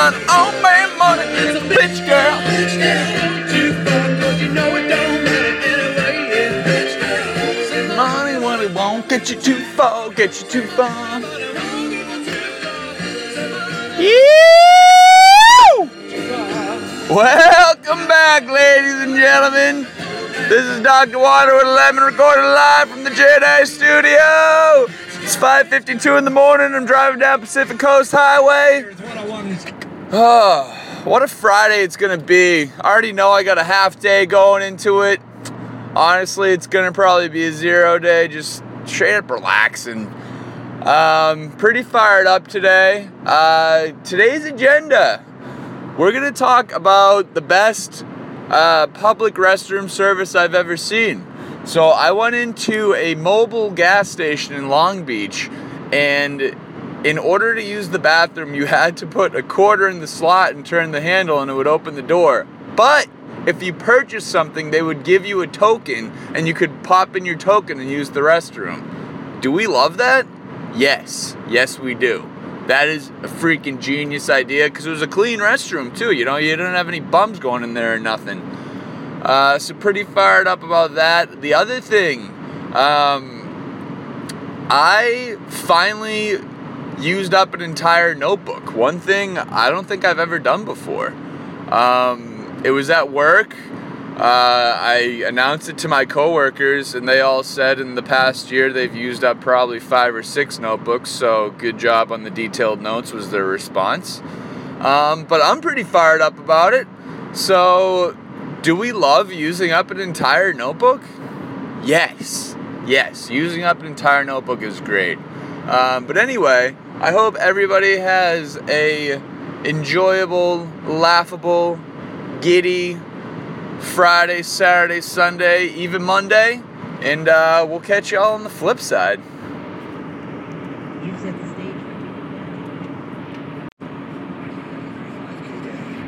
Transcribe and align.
sun 0.00 0.14
on 0.30 1.18
It's 1.20 1.56
a 1.56 1.64
bitch 1.68 1.98
girl. 2.08 2.36
Bitch 2.48 2.74
girl. 2.80 3.48
Too 3.52 3.72
fun, 3.84 4.20
cause 4.20 4.40
you 4.40 4.48
know 4.48 4.76
it 4.76 4.88
don't 4.88 5.24
matter. 5.24 5.54
Yeah, 6.32 6.64
bitch 6.66 6.94
girl. 7.00 7.68
Say 7.68 8.40
money, 8.40 8.68
won't 8.72 9.08
get 9.10 9.28
you 9.30 9.38
too 9.38 9.60
far, 9.76 10.10
get 10.10 10.40
you 10.40 10.48
too 10.48 10.66
far. 10.68 11.20
Yeah. 13.98 14.30
Welcome 17.10 18.06
back, 18.08 18.48
ladies 18.48 19.00
and 19.04 19.16
gentlemen. 19.16 19.86
This 20.48 20.64
is 20.64 20.80
Dr. 20.80 21.18
Water 21.18 21.54
with 21.56 21.66
Lemon, 21.66 22.04
recorded 22.04 22.42
live 22.42 22.88
from 22.88 23.04
the 23.04 23.10
Jedi 23.10 23.66
Studio. 23.66 24.86
It's 25.22 25.36
5:52 25.36 26.16
in 26.16 26.24
the 26.24 26.30
morning. 26.30 26.74
I'm 26.74 26.86
driving 26.86 27.20
down 27.20 27.40
Pacific 27.40 27.78
Coast 27.78 28.12
Highway. 28.12 28.86
Oh, 30.12 31.02
what 31.04 31.22
a 31.22 31.28
Friday 31.28 31.82
it's 31.82 31.96
gonna 31.96 32.18
be. 32.18 32.70
I 32.80 32.90
already 32.90 33.12
know 33.12 33.30
I 33.30 33.42
got 33.42 33.58
a 33.58 33.64
half 33.64 34.00
day 34.00 34.26
going 34.26 34.62
into 34.62 35.02
it. 35.02 35.20
Honestly, 35.94 36.50
it's 36.50 36.66
gonna 36.66 36.92
probably 36.92 37.28
be 37.28 37.44
a 37.44 37.52
zero 37.52 37.98
day, 37.98 38.28
just 38.28 38.62
straight 38.86 39.14
up 39.14 39.30
relaxing. 39.30 40.12
Um, 40.82 41.52
pretty 41.52 41.82
fired 41.82 42.26
up 42.26 42.48
today. 42.48 43.08
Uh, 43.24 43.92
today's 44.04 44.44
agenda 44.44 45.24
we're 46.00 46.12
going 46.12 46.24
to 46.24 46.32
talk 46.32 46.72
about 46.72 47.34
the 47.34 47.42
best 47.42 48.06
uh, 48.48 48.86
public 48.86 49.34
restroom 49.34 49.90
service 49.90 50.34
I've 50.34 50.54
ever 50.54 50.78
seen. 50.78 51.26
So, 51.66 51.88
I 51.88 52.12
went 52.12 52.34
into 52.34 52.94
a 52.94 53.14
Mobil 53.16 53.74
gas 53.74 54.08
station 54.08 54.54
in 54.54 54.70
Long 54.70 55.04
Beach, 55.04 55.50
and 55.92 56.56
in 57.04 57.16
order 57.18 57.54
to 57.54 57.62
use 57.62 57.88
the 57.88 57.98
bathroom, 57.98 58.54
you 58.54 58.66
had 58.66 58.96
to 58.98 59.06
put 59.06 59.34
a 59.34 59.42
quarter 59.42 59.88
in 59.88 60.00
the 60.00 60.06
slot 60.06 60.54
and 60.54 60.64
turn 60.64 60.90
the 60.90 61.00
handle, 61.00 61.40
and 61.40 61.50
it 61.50 61.54
would 61.54 61.66
open 61.66 61.94
the 61.94 62.02
door. 62.02 62.46
But 62.76 63.08
if 63.46 63.62
you 63.62 63.72
purchase 63.72 64.26
something, 64.26 64.70
they 64.70 64.82
would 64.82 65.02
give 65.04 65.24
you 65.24 65.40
a 65.40 65.46
token, 65.46 66.12
and 66.34 66.46
you 66.46 66.54
could 66.54 66.82
pop 66.82 67.16
in 67.16 67.24
your 67.24 67.36
token 67.36 67.80
and 67.80 67.90
use 67.90 68.10
the 68.10 68.20
restroom. 68.20 69.40
Do 69.40 69.50
we 69.50 69.66
love 69.66 69.96
that? 69.96 70.26
Yes. 70.76 71.36
Yes, 71.48 71.78
we 71.78 71.94
do. 71.94 72.28
That 72.66 72.88
is 72.88 73.08
a 73.08 73.28
freaking 73.28 73.80
genius 73.80 74.28
idea 74.28 74.66
because 74.66 74.86
it 74.86 74.90
was 74.90 75.02
a 75.02 75.08
clean 75.08 75.40
restroom 75.40 75.96
too. 75.96 76.12
You 76.12 76.24
know, 76.24 76.36
you 76.36 76.50
didn't 76.50 76.74
have 76.74 76.88
any 76.88 77.00
bums 77.00 77.38
going 77.38 77.64
in 77.64 77.74
there 77.74 77.94
or 77.94 77.98
nothing. 77.98 78.40
Uh, 79.22 79.58
so 79.58 79.74
pretty 79.74 80.04
fired 80.04 80.46
up 80.46 80.62
about 80.62 80.94
that. 80.94 81.40
The 81.40 81.54
other 81.54 81.80
thing, 81.80 82.28
um, 82.74 84.66
I 84.70 85.36
finally 85.48 86.38
used 87.00 87.34
up 87.34 87.54
an 87.54 87.62
entire 87.62 88.14
notebook. 88.14 88.74
One 88.74 89.00
thing 89.00 89.38
I 89.38 89.70
don't 89.70 89.86
think 89.86 90.04
I've 90.04 90.18
ever 90.18 90.38
done 90.38 90.64
before. 90.64 91.08
Um, 91.68 92.62
it 92.64 92.70
was 92.70 92.90
at 92.90 93.10
work. 93.10 93.56
Uh, 94.16 94.76
I 94.78 95.22
announced 95.26 95.70
it 95.70 95.78
to 95.78 95.88
my 95.88 96.04
coworkers, 96.04 96.94
and 96.94 97.08
they 97.08 97.20
all 97.22 97.42
said 97.42 97.80
in 97.80 97.94
the 97.94 98.02
past 98.02 98.50
year 98.50 98.70
they've 98.70 98.94
used 98.94 99.24
up 99.24 99.40
probably 99.40 99.80
five 99.80 100.14
or 100.14 100.22
six 100.22 100.58
notebooks. 100.58 101.10
So 101.10 101.54
good 101.56 101.78
job 101.78 102.12
on 102.12 102.24
the 102.24 102.30
detailed 102.30 102.82
notes 102.82 103.12
was 103.12 103.30
their 103.30 103.46
response. 103.46 104.20
Um, 104.80 105.24
but 105.24 105.40
I'm 105.42 105.60
pretty 105.60 105.84
fired 105.84 106.20
up 106.20 106.38
about 106.38 106.74
it. 106.74 106.86
So, 107.32 108.16
do 108.62 108.74
we 108.74 108.92
love 108.92 109.32
using 109.32 109.70
up 109.70 109.90
an 109.90 110.00
entire 110.00 110.52
notebook? 110.52 111.02
Yes, 111.82 112.56
yes. 112.86 113.30
Using 113.30 113.62
up 113.62 113.80
an 113.80 113.86
entire 113.86 114.24
notebook 114.24 114.62
is 114.62 114.80
great. 114.80 115.18
Um, 115.66 116.06
but 116.06 116.16
anyway, 116.16 116.74
I 117.02 117.12
hope 117.12 117.36
everybody 117.36 117.96
has 117.96 118.58
a 118.68 119.14
enjoyable, 119.64 120.68
laughable, 120.84 121.78
giddy 122.42 123.00
Friday, 123.78 124.42
Saturday, 124.42 125.00
Sunday, 125.00 125.68
even 125.68 126.02
Monday. 126.02 126.62
And 127.00 127.26
uh, 127.26 127.64
we'll 127.66 127.80
catch 127.80 128.12
y'all 128.12 128.34
on 128.34 128.44
the 128.44 128.50
flip 128.50 128.80
side. 128.80 129.18